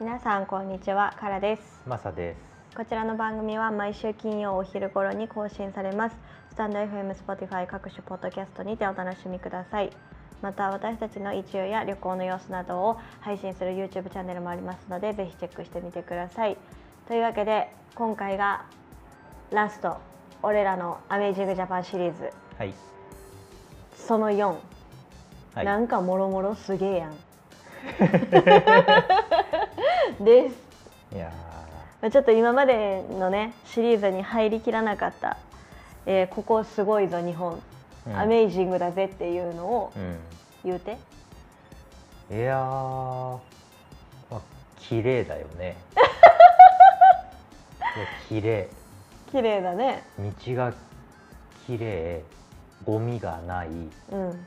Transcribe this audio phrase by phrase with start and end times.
[0.00, 1.14] 皆さんこんにちは。
[1.20, 1.82] カラです。
[1.86, 2.74] マサです。
[2.74, 6.16] こちらの番組は毎週金曜お昼頃に更新されます。
[6.48, 9.90] スタンド FM、Spotify 各種ポッドキャストにてお楽しみください。
[10.40, 16.56] また私たちの一遊や旅行の様子などを配信する YouTube チャンネルもありますのでぜひチェックしてみてください。
[17.06, 18.64] というわけで今回が
[19.50, 19.98] ラスト。
[20.42, 22.30] 俺らのアメージングジャパンシリーズ。
[22.56, 22.72] はい。
[23.94, 24.56] その4、
[25.56, 25.66] はい。
[25.66, 27.14] なんかもろもろすげえやん
[30.20, 30.56] です。
[31.14, 31.32] いや
[32.00, 35.36] まあちょっと今までのねシリーズに入りきらなかった、
[36.06, 38.18] えーここすごいぞ日本、ー、うん。
[38.18, 39.98] アメイジングだぜっていうのをう
[40.66, 40.96] 言うて、
[42.30, 42.34] ん。
[42.36, 43.38] いやー、
[44.30, 44.40] まあ
[44.78, 45.76] 綺麗だよね。
[48.28, 48.68] 綺麗。
[49.30, 50.02] 綺麗だね。
[50.18, 50.72] 道が
[51.66, 52.22] 綺麗、
[52.84, 53.68] ゴミがない。
[53.68, 53.70] う
[54.16, 54.46] ん。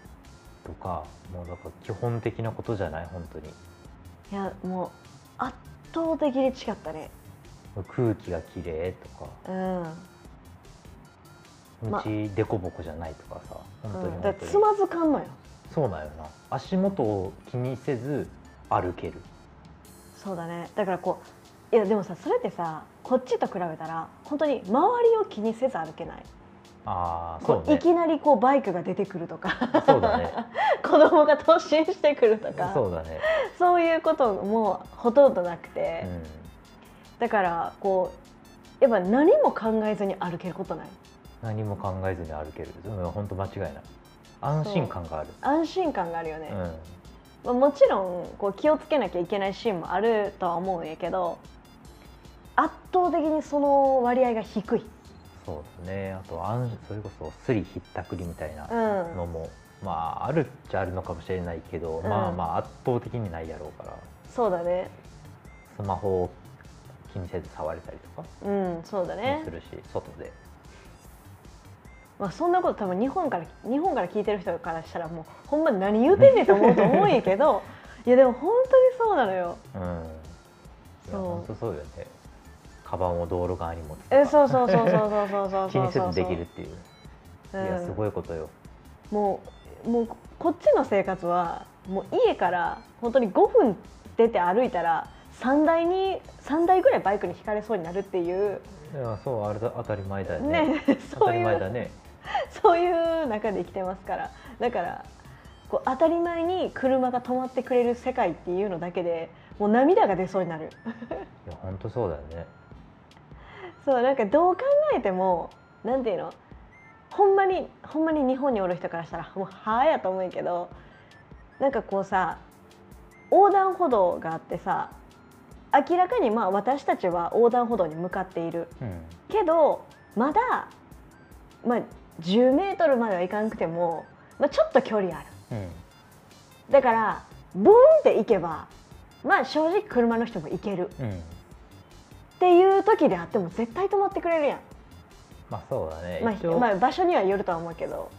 [0.66, 3.08] とか、もうだから基本的なことじゃない？
[3.12, 3.49] 本当に。
[4.32, 4.90] いやもう
[5.37, 5.55] 圧
[5.93, 7.09] 倒的に違ったね。
[7.87, 9.29] 空気が綺麗とか、
[11.84, 14.35] うん、ま道凸凹じゃないとかさ、本当にうん、だ本当に。
[14.35, 15.25] ってつまずかんのよ。
[15.73, 16.25] そうなんよな。
[16.51, 18.27] 足元を気にせず
[18.70, 19.21] 歩ける。
[20.15, 20.70] そうだね。
[20.75, 21.20] だからこ
[21.71, 26.23] ういやでもさそれってさこっちと比べたら本当に周りを気にせず歩けない
[26.85, 27.76] ああ、そうね。
[27.76, 30.34] いきなりこうバイクが出てくるとかそうだね。
[30.84, 33.20] 子供が突進してくるとかそうだね。
[33.57, 36.23] そういうこともほとんどなくて、うん。
[37.20, 38.12] だからこ
[38.81, 40.87] うやっぱ何も考えずに歩けることない
[41.41, 42.70] 何も考えずに歩ける。
[42.85, 43.73] うん、本当間違いない。
[44.41, 45.29] 安心感がある。
[45.41, 46.57] 安心感があるよね、うん。
[47.45, 51.37] まあ、もちろんこう気をつけなきゃいけないシーンもあるとは思うんやけど
[52.55, 54.84] 圧倒的にその割合が低い、
[55.46, 56.13] そうですね。
[56.13, 59.49] あと安それこそスリひったくりみたいなうんのも、
[59.84, 59.91] ま
[60.22, 63.98] ああるっちゃあるのかもしれないけど、うんまあまあ圧倒的にないやろうから、
[64.30, 64.90] そうだね
[65.75, 66.30] スマホを
[67.12, 70.31] 気にせず触れたりとかうんそうだもねす、るし、外で。
[72.20, 77.64] まあ、そんなこと多分日本から日本から聞いてる人からしたらもうほんま何言うてんねんと思うと思うんやけど
[78.06, 80.03] いやでも本当にそうなのようん。
[81.12, 82.08] そう本当そうよね。
[82.94, 86.70] カバンを道路側に持ってえそうそうそうそうそうそうそう気にせずできるっていう、
[87.54, 88.52] うん、いやすごいことよ。
[89.09, 89.42] も
[89.84, 93.76] うもうこっちの生活はもう家から本当に5分
[94.16, 95.09] 出て歩いたら
[95.40, 98.62] 3台に3台ぐらいバイクに引かれそうになるっていう。
[98.94, 100.68] いやそうあれだ当たり前だよね。
[100.68, 101.90] ね当たり前だね。
[102.62, 104.32] そういう中で生きてますから。
[104.59, 105.06] だから
[105.68, 110.70] こう当たり前に車が止まってくれる世界っていうのだけでもう涙が出そうになる。
[111.48, 112.46] いや本当そうだよね。
[113.86, 114.62] そうなんかどう考
[114.96, 115.50] えても
[115.84, 116.34] なんていうの？
[117.12, 120.70] ほんまにほんまに日本におる人からしたらもうはあやと思うけど
[121.60, 122.40] なんかこうさ
[123.30, 124.90] 横断歩道があってさ
[125.90, 129.02] 明らかにまあ私たちは横断歩道に向かっているうん。
[129.30, 130.68] けどまだ、
[131.66, 131.82] まあ、
[132.22, 134.06] 10メートルまではいかなくても、
[134.40, 135.68] まあ、ちょっと距離あるうん。
[136.72, 137.24] だから
[137.56, 138.68] ブーンって行けば
[139.24, 141.22] まあ正直車の人も行けるうん。
[142.44, 144.59] っていう時であっても絶対止まってくれるやん、
[145.50, 146.20] まあそうだね。
[146.22, 148.12] まあまあ、場所にはよるとは思うけど、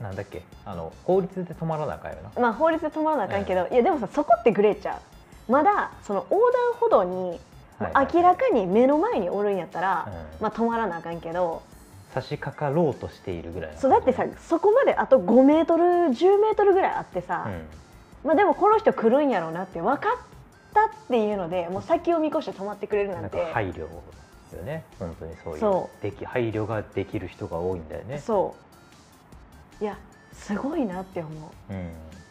[0.00, 0.42] なんだっけ？
[0.64, 2.40] あの法律で止まらなあかんよな。
[2.40, 4.98] まあ、法律で止まらなあかんけど、いやでもさそこってグレーちゃ
[5.48, 5.52] う。
[5.52, 7.38] まだその横断歩道に
[8.14, 10.42] 明らかに目の前におるんやったら、うん。
[10.42, 11.62] まあ、止まらなあかんけど。
[12.14, 18.28] 差し掛かろうとしているぐらいのそうだってさそこまであと5メートル10メートルぐらいあってさ、うん。
[18.28, 20.16] まあ、でもこの人来るんやろうなって分かっ
[20.74, 23.88] たっていうのでもう先を見越して止まってくれるななんんてか配慮
[24.54, 24.84] よね。
[24.98, 28.18] 本当にそういうそでき配慮ができる人が多いんだよね。
[28.18, 28.54] そ
[29.80, 29.98] ういや
[30.32, 31.28] すごいなって思
[31.70, 31.90] ううん。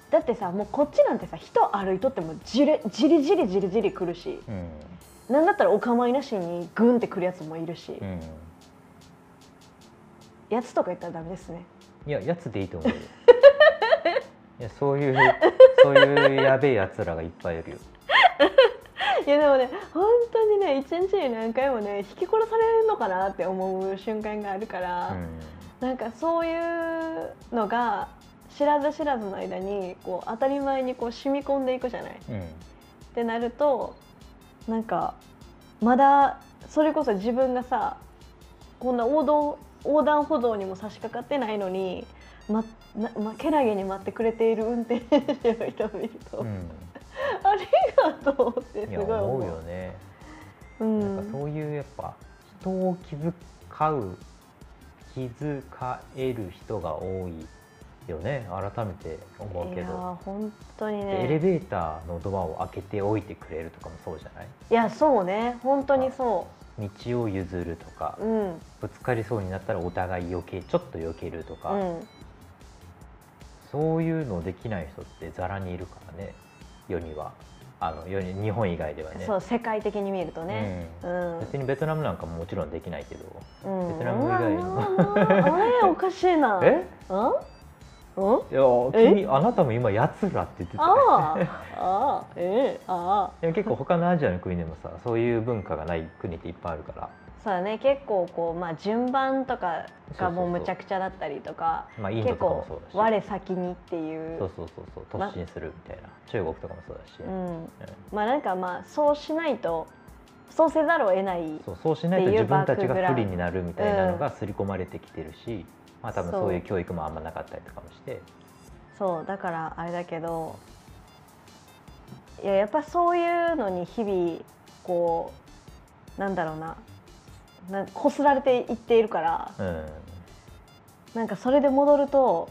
[0.09, 4.69] だってさもうこっちなんてさ人歩いとってもじれじりじりじりじり来るしうん。
[5.29, 8.19] なんだったらお構いなしにグンって来るやつもいるし、うん。
[10.49, 11.63] やつとか言ったらダメですね
[12.05, 12.95] いややつでいいと思うよ。
[14.59, 15.17] いやそういう
[15.81, 17.77] そういうやべえやつらがいっぱいいるよ。
[19.25, 25.87] いやでもね本当にね一日に何回もね引き殺されるのかなって思う瞬間があるから、うん。
[25.87, 28.07] なんかそういうのが
[28.57, 32.19] 知らず知らずの間にこう当たり前にこう染み込んでいくじゃない。
[32.29, 32.41] うん。
[32.41, 32.45] っ
[33.15, 33.95] てなると
[34.67, 35.15] なんか
[35.81, 36.39] まだ
[36.69, 37.97] それこそ自分がさ
[38.79, 42.05] こんな横断横断歩道にも差し掛かってないのに、
[42.49, 42.63] ま
[42.97, 46.69] なま、けなげに待ってくれている運転手の人を見ると、うん。
[47.43, 47.67] あり
[48.23, 49.45] がとうってすごい思う。
[49.45, 49.95] よね。
[50.79, 51.15] うん。
[51.15, 52.13] なんかそういうやっぱ
[52.61, 53.33] 人を気遣
[53.91, 54.17] う
[55.13, 55.63] 気遣
[56.15, 57.45] える人が多い
[58.09, 58.47] よね。
[58.49, 59.87] 改めて思うけど。
[59.93, 64.47] ー本当にでエレねベーターのドアを開けておいてくれるとかもそうじゃない？
[64.69, 65.57] いやそうね。
[65.63, 66.47] 本当にそ
[66.79, 68.61] 道を譲るとかううん。
[68.81, 72.07] ぶつかりそうになったらお互い避けちょっと避けるとか、うん。
[73.71, 76.33] そういうのできない人ってざらにいるからね
[76.87, 77.31] 世には
[77.79, 79.25] あの世に日本以外ではね。
[79.25, 80.87] そう世界的に見るとね。
[81.03, 81.39] うん。
[81.41, 83.25] 別にベトナムなんかももちろんできないけど。
[83.65, 83.99] うん。
[83.99, 85.53] ベトナム以外の。
[85.53, 86.59] あれおかしいな。
[86.63, 86.87] え？
[87.09, 87.33] うん？
[88.15, 88.39] うん？
[88.39, 90.83] いや君あなたも今やつらって言ってた。
[90.83, 91.39] よああ。
[91.77, 92.25] ああ。
[92.37, 92.83] ええ。
[92.87, 93.41] ああ。
[93.41, 97.09] でも結構他のアジアの国でもさそういう文化がない国っていっぱいあるから
[97.43, 99.85] そうだね結構こうまあ順番とか
[100.17, 104.39] がもうむちゃくちゃだったりとか結構我先にっていう。
[104.39, 105.21] そうそうそうそう。
[105.21, 107.69] 突進するみたいな、中国とかもそうだし、うん、
[108.13, 109.87] まあなんかまあそうしないと
[110.49, 115.65] そうせざるを得ないそうそうしないと自分たちが不利になるみたいなのが刷り込まれてきてるし、
[116.01, 116.61] まあ多分そういう。
[116.61, 118.21] 教育もあんまなかったりとかもして。
[118.97, 120.57] そうだからあれだけど
[122.43, 124.39] いややっぱそういうのに日々
[124.83, 125.33] こ
[126.17, 126.77] うなんだろうな
[127.69, 129.85] なこすられていっているからうん。
[131.13, 132.49] なんかそれで戻ると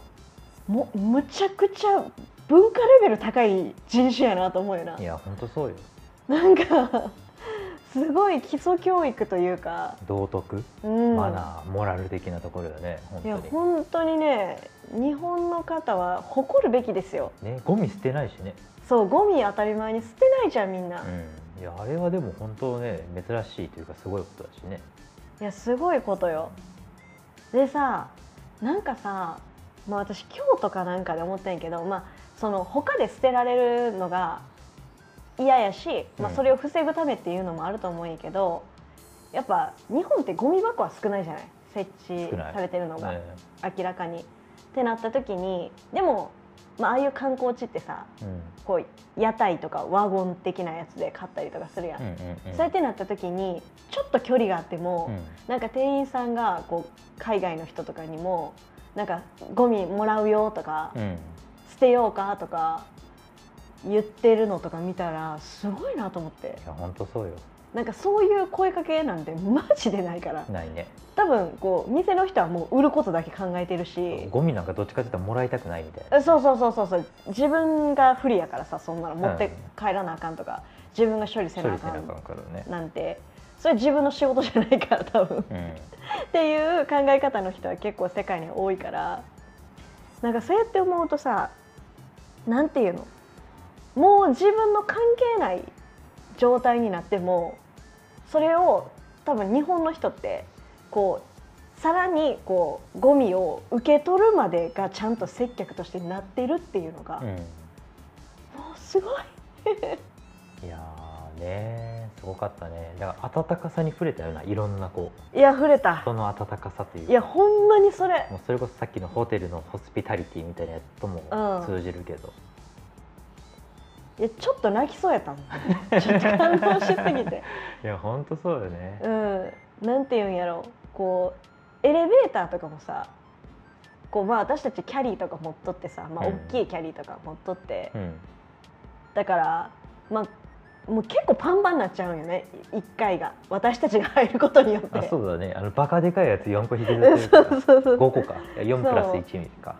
[0.67, 2.03] もむちゃくちゃ
[2.47, 4.97] 文化レベル高い人種やなと思うよな。
[4.97, 5.75] いや本当そうよ。
[6.27, 7.11] なんか
[7.91, 14.57] すごい基礎教育というか、道徳、うん、マナーモラル的なところよね本いや当に本当にね
[14.93, 17.31] 日本の方は誇るべきですよ。
[17.41, 18.55] ねゴミ捨てないしね、
[18.87, 21.25] そうゴミ当たり前に捨てないじゃんみんな、うん、
[21.63, 24.81] いやあれはでも本当ね珍しいというかすごいことだしね。
[25.39, 26.51] いやすごいことよ。
[27.53, 28.09] でさ
[28.61, 29.39] なんかさ、
[29.87, 32.03] まあ、私今日とかなんかで思ったんやけど、まあ、
[32.37, 34.41] その他で捨てられるのが
[35.39, 36.35] 嫌やし、まあ、うん。
[36.35, 38.65] それを防ぐためっていうのもあると思うんやけど
[39.31, 41.43] やっぱ日本ってゴミ箱は少ないじゃない？
[41.73, 43.21] 設置されてるのが、ね
[43.77, 44.19] 明らかに。
[44.19, 44.23] っ
[44.75, 46.31] てなった時にでも、
[46.79, 48.41] まあああいう観光地ってさうん。
[48.65, 52.01] こう屋台とかワゴン的なやつで買ったりとかするやん。
[52.01, 52.17] うんうんうん。
[52.53, 53.61] そうやってなった時に
[53.91, 55.23] ちょっと距離があっても、うん。
[55.47, 58.53] なんか店員さんがこう海外の人とかにも
[58.95, 59.21] なんか
[59.53, 61.17] ゴミもらうよとか、うん。
[61.69, 62.85] 捨てようかとか
[63.85, 66.59] 言ってるのとか見たらすごいなと思って。
[66.63, 67.33] いや本当そうよ
[67.73, 70.45] なんかそういう声かけなんてマジでないから。
[70.49, 70.87] ないね。
[71.15, 74.27] 多分こう店の人はもう売ることだけ考えてるし。
[74.31, 76.21] ゴミなんかどっちかって言ったらもらいたくないみたいな。
[76.21, 77.05] そうそうそうそうそう。
[77.27, 80.61] 自分が不利やからさそんなの持ってうん帰らなあかんとか。
[80.97, 83.19] 自分が処理せ処なあかんなんて。
[83.59, 85.37] それ自分の仕事じゃないから多分。
[85.37, 85.71] うん。
[85.71, 85.75] っ
[86.31, 89.23] ていう考え方の人は結構世界には多いから。
[90.21, 91.49] なんかそうやって思うとさ
[92.47, 93.07] なんていうの？
[93.95, 94.97] もう自分の関
[95.35, 95.63] 係ない
[96.37, 97.57] 状態になっても
[98.33, 98.89] それを
[99.25, 100.43] 多分日本の人って
[100.89, 101.21] こ
[101.77, 107.35] うさらにこうゴミを受け取るまでがちゃんと接客としてなってるっていうのが、も
[108.75, 109.13] うすごい。
[110.65, 112.95] いやーねすごかったね。
[112.99, 116.01] だから温かさに触れたようないろんなこういや触れた。
[116.01, 117.11] 人の温かさというか。
[117.11, 118.27] いやほんまにそれ。
[118.31, 121.65] もうそれこそさっきのホテルのホスピタリティみたいなやつともうん。
[121.67, 122.33] 通じるけど、
[124.19, 126.01] いやちょっと泣きそうやったもん。
[126.01, 127.43] ちょっと感動しすぎて。
[127.83, 129.53] いや本当そうよね、うん、
[129.87, 130.63] なんていうんやろ
[130.93, 131.33] こ
[131.83, 133.07] うエレベーターとかもさ
[134.11, 136.33] こうまあ私たちキャリーとか持っとってさ、まあ、うん。
[136.35, 138.13] 大きいキャリーとか持っとって、うん。
[139.15, 139.69] だから
[140.11, 142.45] まあもう結構パンパンになっちゃうんよね。
[142.71, 143.33] 1回が。
[143.49, 144.99] 私たちが入ることによって。
[144.99, 145.53] あそうだね。
[145.55, 148.35] あのバカでかいやつ4個引きずってる そうそうそう5個か。
[148.61, 149.75] いや4プラスそう1ミリか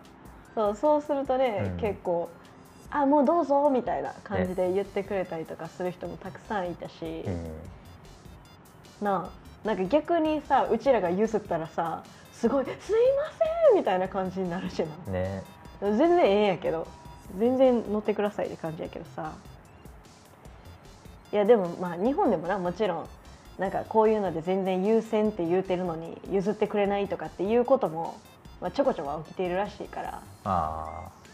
[0.54, 0.74] そう。
[0.74, 1.76] そうするとね、うん。
[1.76, 2.28] 結構
[2.94, 7.50] 「あもうどうぞ」みたいな感じで言ってくれたりとかする人もたくさんいたし、うん
[9.02, 12.78] なあなんか逆にさうちらが譲ったらさすごい「すいま
[13.70, 15.12] せん」みたいな感じになるしな。
[15.12, 15.42] ね。
[15.80, 16.86] 全然ええんやけど。
[17.38, 19.32] 全然乗ってくださいって感じやけどさ。
[21.32, 23.08] いやでもまあ日本でもなもちろん
[23.58, 28.20] なんかこういうので全然優先って言うてるのに譲ってくれないとかっていうことも、
[28.60, 30.22] まあ、ちょこちょこ起きているらしいから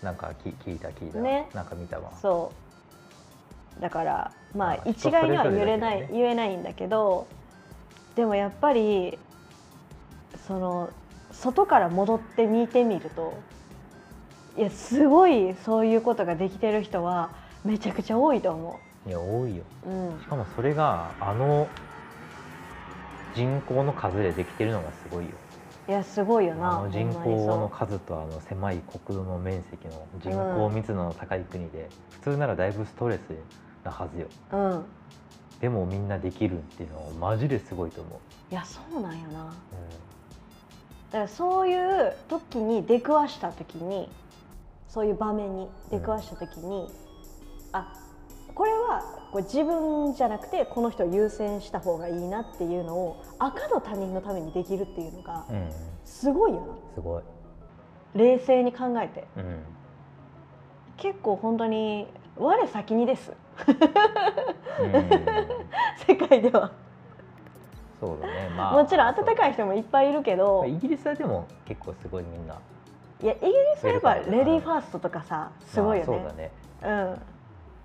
[0.02, 1.48] なんかき聞いた聞いた、ね。
[1.54, 2.12] なんか見たわ。
[2.20, 2.52] そ
[3.78, 3.80] う。
[3.80, 7.26] だからままああ一概には言えない、言えないんだけど
[8.14, 9.18] でもやっぱり
[10.46, 10.90] その
[11.32, 13.42] 外から戻って見てみると
[14.58, 17.30] いやすごいそういうことができてる人は
[17.64, 19.62] めちゃくちゃ多いと思いや多いよ。
[19.86, 19.90] う。
[19.90, 20.20] うん。
[20.20, 21.68] しかもそれがあの
[23.34, 25.30] 人口の数でできてるのがすごいよ
[25.90, 33.20] いやすごいよな人口の数とあの狭い国土の面積の人口密度の高い国で、普通ならだいぶストレス
[33.84, 34.28] なはずよ。
[34.52, 34.84] うん。
[35.60, 38.20] でもみんなできるっていうのはマジですごいと思
[38.50, 39.46] う、いやそうなんよな。
[39.46, 39.52] だう
[41.10, 44.08] からそういう時に出くわした時に
[44.86, 46.88] そういう場面に出くわした時に、
[47.72, 47.92] あ
[48.60, 49.02] これは
[49.32, 55.70] これ自分じゃなくてこの人を優先した方がいいなっていうのを赤の他人のためにできるっていうのがうん。
[56.04, 56.66] すごいよな。
[56.94, 57.22] すごい。
[58.14, 59.26] 冷静に考えて。
[59.34, 59.62] うん。
[60.98, 63.32] 結構本当に我先にです。
[63.66, 65.10] うん。
[66.06, 66.70] 世界では。
[67.98, 68.50] そうだね。
[68.54, 70.66] まあもちろん温かい人もいっぱいいるけど。
[70.66, 72.58] イギリスはでも結構すごいみんな。
[73.22, 76.50] いやイギリスはやっぱレディーファーストとかさすごいよまあそうだねね。
[76.82, 77.29] うん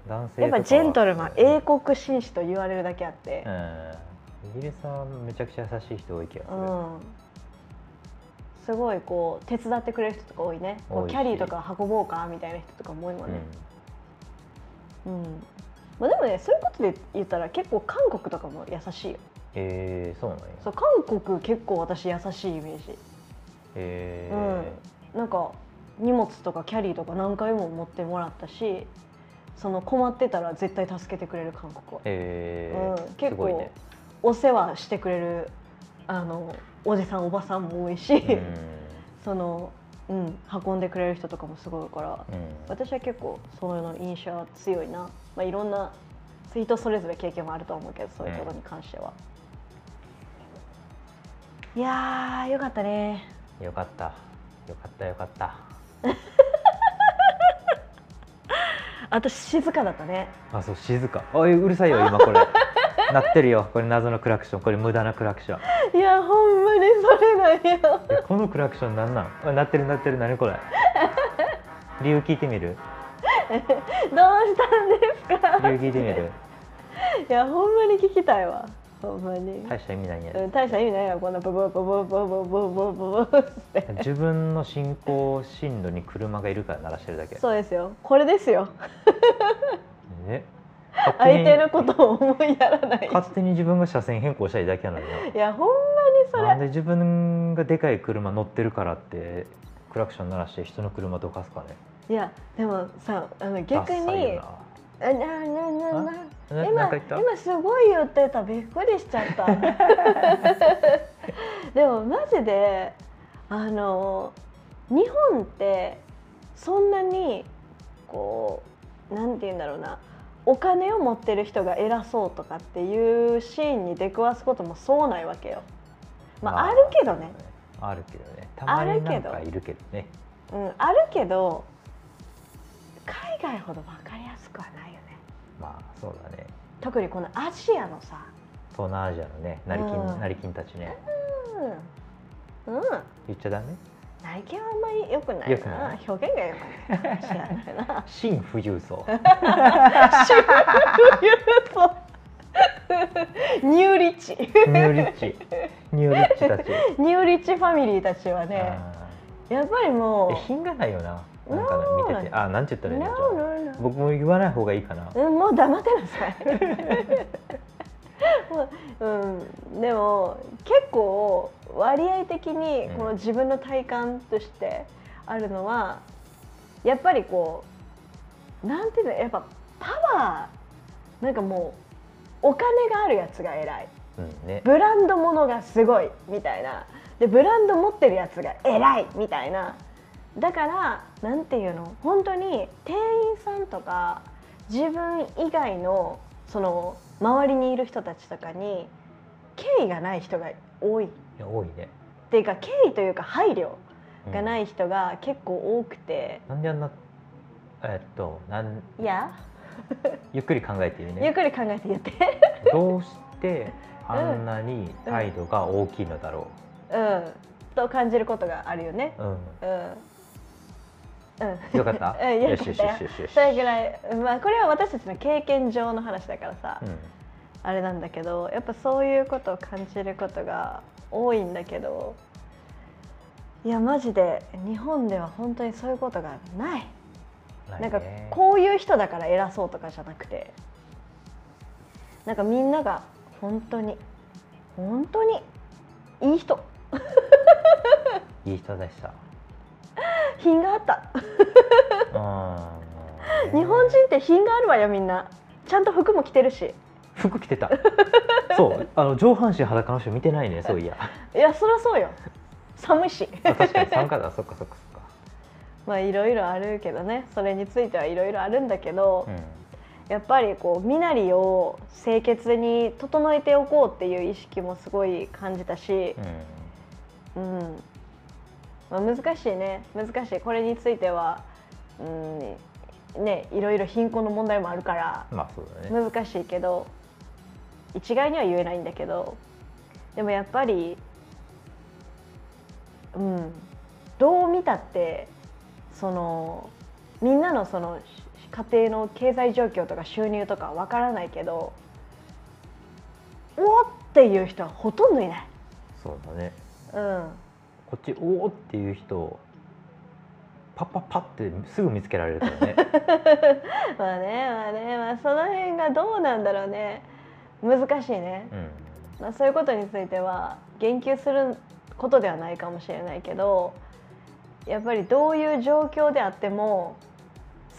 [0.08, 3.44] 男性やっぱジェントルマン英国紳士と言われるだけあって。
[3.46, 4.06] うん。
[4.58, 7.00] イギリスはめちゃくちゃ優しい人多い気がする、うん。
[8.66, 10.78] すごいこう手伝ってくれる人とか多いね。
[10.88, 13.40] キャリーとか運ぼうかみたいな人とかも多いもんね。
[15.08, 15.14] うん。
[15.14, 15.44] うん、
[16.00, 19.18] まあ、でもねそういうことで言ったら結構韓国とかも優しいよ。
[19.56, 20.46] えー、そうなんや。
[20.64, 22.98] そう韓国結構私優しいイメージ。
[23.76, 24.64] え
[25.14, 25.20] うん。
[25.20, 25.52] なんか
[25.98, 28.86] 荷物とかキャリーとか何回も持ってもらったし
[29.58, 32.02] その困ってたら絶対助けてくれる韓国は。
[32.06, 33.72] えーうん結構ね
[34.24, 35.50] お世話してくれる
[36.08, 38.42] あのおじさんおばさんも多いし、うん。
[39.24, 39.72] その、
[40.10, 42.26] うん、運んでくれる人とかもすごいから。
[42.32, 42.48] うん。
[42.68, 45.92] 私は結構そういうの印象は強いな、まあ、いろんな
[46.54, 49.12] 人それぞれ経験もあると思うけどそういうことに関しては、
[51.76, 53.26] いやーよかったね。
[53.60, 54.06] よかった。
[54.68, 55.56] よかったよかった
[59.10, 60.28] 私静かだったね。
[60.54, 61.24] あそう静か。
[61.34, 62.40] あうるさいよ今これ。
[63.14, 64.62] 鳴ってるよこれ謎のクラクション。
[64.62, 65.58] これ無駄なクラクショ
[65.94, 65.98] ン。
[65.98, 68.02] いやほんまにそれなんよ。
[68.10, 69.28] えこのクラクションなんなん？
[69.46, 70.18] あ鳴ってる鳴ってる。
[70.18, 70.54] 何これ？
[72.02, 72.76] 理由聞いてみる？
[73.50, 73.70] どうし
[74.12, 75.68] たんですか？
[75.68, 76.32] 理由聞いてみる？
[77.30, 78.66] いやほんまに聞きたいわ
[79.06, 83.44] ほんまに、大した意味ないんやうん大した意味ないよこんなブブブブブブブブブブブっ
[83.74, 88.70] て自分の進行進路に車がいるから鳴らしてるだけそうですよこれですよ
[90.28, 90.46] ね
[91.18, 99.46] 相手のことを思いやらない勝手に自分が車線変更したいだけなのにいやほんまにそれななんで自分がでかい車乗ってるからって
[99.92, 101.76] クラクション鳴らして人の車どかすかね
[102.10, 104.65] いやでもさあの逆ダサいによあ
[105.00, 105.72] ななな
[106.04, 106.12] な。
[106.50, 108.44] な今今すごい言ってた。
[108.44, 109.46] びっくりしちゃった。
[111.74, 112.94] でもマジで
[113.50, 114.32] あの
[114.90, 116.00] 日本って
[116.56, 117.46] そんなに
[118.08, 118.62] こ
[119.10, 119.98] うなんて言うんだろうな。
[120.48, 125.64] お金を持ってる人が偉そうとかっていうシーンに出くわすこともそうないわけよ。
[126.42, 127.32] まあ、あるけどね、
[127.82, 128.48] あるけどね。
[128.56, 130.06] たまになんあるかいるけどね。
[130.54, 131.64] うん、あるけど
[133.06, 135.18] 海外ほど分かりやすくはないよね。
[135.62, 136.46] まあそうだね。
[136.82, 138.18] 特にこのアジアのさ。
[138.74, 140.20] 東南アジアのね成金、うん。
[140.20, 140.96] 成金たちね。
[142.68, 142.76] うん。
[142.78, 142.84] うん。
[143.28, 143.76] 言っちゃダメ？
[144.24, 145.94] 内見はあんまり良くないな。
[145.94, 146.00] い？
[146.08, 146.60] 表現が良く
[147.04, 148.04] ない知らないな。
[148.08, 149.06] 新富裕層
[153.64, 154.36] ニューリッチ。
[154.40, 155.36] ニューリッチ。
[155.92, 158.62] ニューリッチたち、ニューリッチファミリーたちはね。
[158.62, 160.36] あやっぱりもう。
[160.48, 163.30] 品がないよななんかな見ててあなんて言ったらいいの？No, じゃあ。
[163.34, 165.12] no, no 僕も言わない方がいいかな。
[165.14, 166.36] うんもう黙ってなさい。
[168.50, 174.86] もううん、でも結構割合的にこの自分の体感として
[175.26, 176.00] あるのは
[176.84, 177.64] やっぱりこ
[178.64, 179.44] うなんていうのやっぱ
[179.80, 181.74] パワーなんかも
[182.42, 183.88] うお金があるやつが偉い。
[184.18, 184.62] うんね。
[184.64, 186.86] ブランド物がすごいみたいな。
[187.20, 189.76] でブランド持ってるやつが偉いみたいな。
[190.38, 191.96] だからなんていうの？
[192.04, 194.22] 本当に店員さんとか
[194.70, 198.86] 自分以外のその周りにいる人たちとかに
[199.56, 200.52] 敬意がない人が
[200.82, 201.06] 多い。
[201.06, 201.90] っいや多いね。
[202.30, 203.72] ていうか敬意というか配慮
[204.32, 206.92] がないい人が結構多くて、なんであんな
[207.82, 209.32] えっとなんいや。
[210.32, 211.26] ゆっくり考えているね。
[211.26, 212.12] ゆっくり考えて言って。
[212.72, 213.10] どうし
[213.42, 213.74] て
[214.08, 216.46] あんなに態度が大きいのだろ
[216.92, 217.00] う。
[217.00, 217.24] ん。
[217.74, 219.16] と感じることがあるよね。
[219.18, 220.15] う、うん、うん
[221.42, 221.78] うん。
[221.78, 222.16] よかった？
[222.22, 222.84] うんよかった。
[222.86, 224.00] よそれぐらい。
[224.24, 227.00] まあこれは私たちの経験上の話だからさ、うん。
[227.64, 232.14] あれなんだけどやっぱそういうことを感じることが多いんだけど
[233.64, 236.88] いやマジで日本では本当にそういうことがない。
[237.82, 240.52] なんかねこういう人だから偉そうとかじゃなくて
[242.26, 243.02] なんかみんなが
[243.42, 243.98] 本当に
[244.78, 245.42] 本当に
[246.22, 246.60] いい人。
[248.46, 249.12] いい人でした
[250.40, 251.04] 品があった。
[252.14, 252.76] うん
[253.52, 255.28] 日本人って品があるわよみんな。
[255.68, 256.74] ちゃんと服も着てるし。
[257.16, 257.70] 服着てた。
[258.56, 258.88] そう。
[258.96, 260.96] あの上半身裸の人見てないね そういや。
[261.34, 262.10] いやそりゃそうよ。
[262.76, 263.28] 寒いし。
[263.44, 263.90] あ確かに。
[263.90, 264.32] 寒かった。
[264.32, 265.06] そっかそっかそっか。
[265.88, 267.26] まあいろいろあるけどね。
[267.34, 269.36] それについてはいろいろあるんだけど、うん。
[270.08, 276.16] やっぱりこう身なりを清潔に整えておこうっていう意識もすごい感じたし、
[277.36, 277.84] うん
[278.90, 279.84] まあ、難しいね。
[279.96, 280.40] 難しい。
[280.40, 281.44] これについては、
[282.00, 286.12] うんね、いろいろ貧困の問題もあるからうんまあそうだね。
[286.12, 286.86] 難しいけど
[287.94, 289.38] 一概には言えないんだけど
[290.16, 290.98] でもやっぱり、
[293.16, 293.52] うん、
[294.20, 295.30] どう見たって
[295.94, 296.70] その
[297.22, 298.02] みんなのその
[298.52, 301.72] 家庭の経済状況とか収入とかわからないけど
[303.58, 305.48] おっっていう人はほとんどいない。
[306.02, 306.54] そうだね。
[306.94, 307.30] うん
[307.96, 309.40] こっちおおっていう人
[310.76, 312.76] パッパッパってすぐ見つけられるからね。
[313.98, 317.02] まあねまあねまあその辺がどうなんだろうね。
[317.64, 318.70] 難しいね、うん。
[319.22, 321.56] まあ、そういうことについては言及する
[321.98, 323.74] ことではないかもしれないけど
[324.68, 326.98] やっぱりどういう状況であっても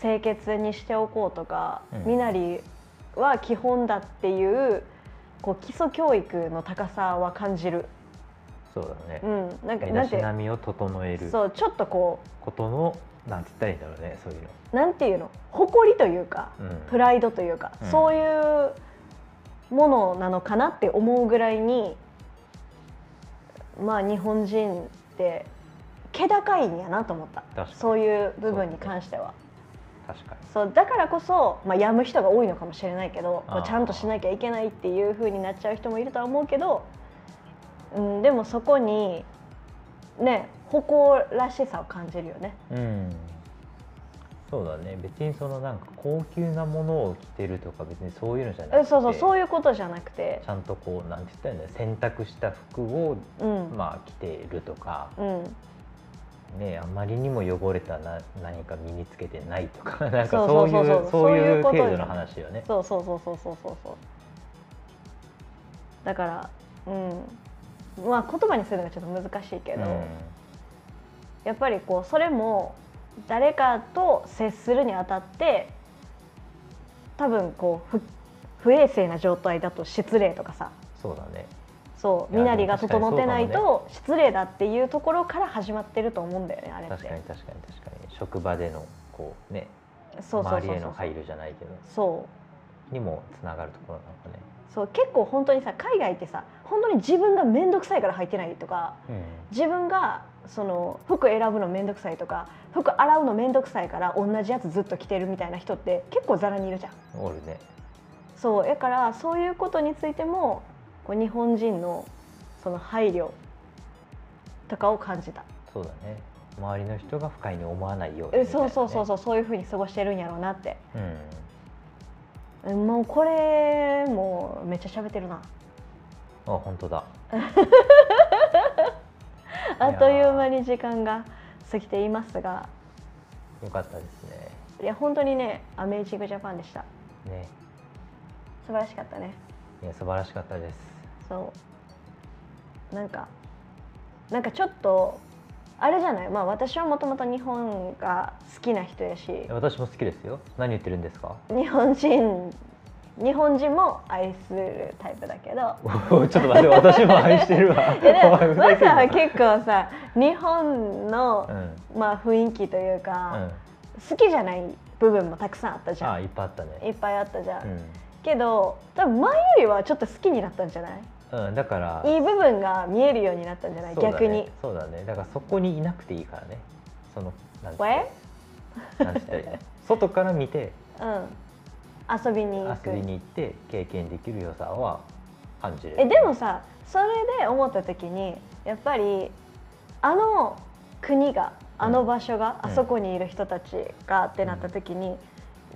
[0.01, 2.05] 清潔にしておこうとか、うん。
[2.07, 2.63] 身なり
[3.15, 4.83] は基本だっていう
[5.43, 7.85] こう基礎教育の高さは感じる。
[8.77, 9.21] そうだね。
[9.23, 11.31] うん、なんか身だしなみを整える。
[11.31, 14.49] そうちょっとこことのなんて言ったらいいんだろうねそういうの。
[14.75, 15.31] うなんていうの？
[15.51, 16.83] 誇りというか、うん。
[16.91, 17.91] プライドというか、うん。
[17.91, 18.73] そういう
[19.71, 21.97] ものなのかなって思うぐらいに
[23.83, 25.47] まあ日本人って
[26.13, 27.41] 気高いんやなと思った。
[27.41, 27.75] 確かに。
[27.75, 29.33] そういう部分に関しては。
[30.07, 30.41] 確かに。
[30.53, 36.85] そうだからこそ、まあ、病む人が多いのかもしれないけどちゃんとしなきゃいけないっていう風になっちゃう人もいるとは思うけど、
[37.97, 39.25] うん、でもそこに
[40.21, 42.55] ね誇らしさを感じるよね。
[42.71, 43.17] うん。
[44.51, 44.97] そうだね。
[45.03, 50.43] 別にそのなんか高級なものを着てるとか別にそういうのじゃなくてえそうそうそうういうことじゃなくて。
[50.45, 55.09] ちゃんとこうなんて言ったらいいんだ洗濯した服をうん、まあ着ているとか。
[55.17, 55.45] うん。
[56.59, 60.11] ねあまりにも汚れたな何か身につけてないとか。
[60.11, 62.63] なんかそそういうそういう程度の話よね。
[62.67, 63.95] そうそうそうそうそうそうそう。
[66.05, 66.51] だから
[66.87, 67.23] うん
[68.05, 69.83] まあ言葉にするのがちょっと難しいけど、
[71.45, 72.75] やっぱりこうそれも
[73.29, 75.69] 誰かと接するにあたって
[77.17, 78.03] 多分こう不
[78.59, 80.71] 不衛生な状態だと失礼とかさ。
[81.01, 81.47] そうだね。
[81.97, 86.97] そう身なりが整ってないと失礼だっていうところから始まってると思うんだよねあれって。
[86.97, 88.17] 確かに確かに確かに。
[88.17, 89.67] 職場でのこうね
[90.21, 91.71] 周りへの配慮じゃないけど。
[91.95, 92.27] そ
[92.91, 92.95] う。
[92.95, 94.45] にもつながるところなのかね。
[94.75, 107.21] そう結構本当にさ海外ってさ本当に自分が面倒くさいから入ってないとかうん自分がその服選ぶの面倒くさいとか服洗うの面倒くさいから同じやつずっと着てるみたいな人って結構ざらにいるじゃん。
[107.21, 107.59] おるね。
[108.37, 110.63] そうだからそういうことについても
[111.05, 112.05] こう日本人の
[112.63, 113.31] その配慮
[114.69, 115.43] とかを感じた。
[115.73, 116.19] そうだね。
[116.59, 120.77] 周りの人が不快に思わないようにね、そうそうそうそうそういうふうに過ごしてるんやろうなって。
[120.95, 122.73] うん。
[122.73, 125.41] うんもうこれもうめっちゃ喋ってるな。
[126.47, 127.05] あ本当だ。
[129.79, 131.25] あっという間に時間が
[131.71, 132.69] 過ぎていますが、
[133.63, 134.49] よかったですね。
[134.83, 136.81] いや本当にねアメージングジャパンでした。
[137.27, 137.47] ね。
[138.67, 139.33] 素晴らしかったね。
[139.83, 140.77] いや素晴らしかったです。
[141.29, 141.53] そ
[142.93, 143.27] うなんか
[144.31, 145.19] なんかちょっと
[145.79, 146.29] あれじゃない？
[146.31, 150.39] まあ私はもともと日本が好きな人やし私も好きですよ。
[150.57, 151.35] 何言ってるんですか？
[151.49, 152.55] 日本人
[153.19, 155.77] 日本人も愛するタイプだけど
[156.29, 157.77] ちょっと待って私も愛してるわ。
[158.57, 161.49] マサは結構さ日本の
[161.95, 163.51] う、んまあ、雰囲気といううか、ん。
[164.11, 164.63] 好きじゃない
[164.99, 166.71] 部分もたくさんあったじゃんあいっぱいあったね。
[166.85, 167.63] いっぱいあったじゃん、う
[168.23, 170.93] けど多分前よりはちょっと好きになったんじゃない？
[170.93, 171.47] ん。
[171.47, 172.03] うんだから。
[172.05, 174.51] いい部分が見えるようになったんじゃない、ね逆に。
[174.61, 175.05] そうだね。
[175.07, 176.59] だからそこにいなくていいからね。
[177.15, 177.33] その
[179.89, 181.29] 外から見てうん
[182.09, 182.89] 遊びに行く。
[182.89, 185.01] 遊びに行って経験できる良さは
[185.61, 185.95] 感じる。
[185.99, 187.07] えでもさそれ
[187.41, 189.31] で思った時にやっぱり
[190.03, 190.57] あの
[191.01, 192.71] 国があの場所が、うん。
[192.71, 195.17] あそこにいる人たちがってなった時に、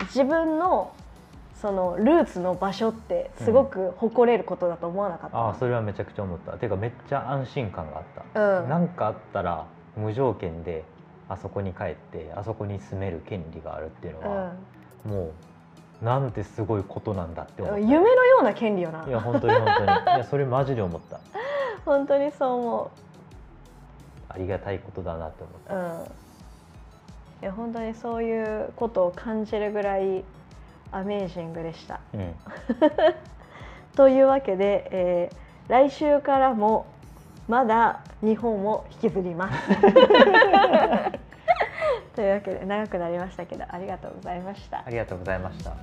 [0.04, 0.92] 自分の
[1.60, 6.52] そのルーツの場所ってすごく誇れることだと思わなかった、ああそれはめちゃくちゃ思った。
[6.52, 8.68] ていうかめっちゃ安心感があった、うん。
[8.70, 10.84] なんかあったら無条件で
[11.28, 14.52] あそこに帰ってあそこに住める権利があるっていうのは、
[15.04, 15.32] もう
[16.02, 17.80] なんてすごいことなんだって思った。
[17.80, 19.04] うん、夢のような権利よな。
[19.06, 19.86] いや本当に本当に。
[19.86, 21.20] いやそれマジで思った。
[21.84, 22.90] 本当にそう思
[24.28, 26.06] ありがたいことだなって思った、う、うん、い
[27.42, 30.24] や本当にそういうことを感じるぐらい
[30.92, 32.00] アメージングでした。
[32.14, 32.34] うん。
[33.96, 36.86] というわけで、えー来週からも
[37.46, 39.70] まだ日本を引きずります。
[42.20, 45.74] というわけで長くなりましたけどありがとうございましたありがとうございました。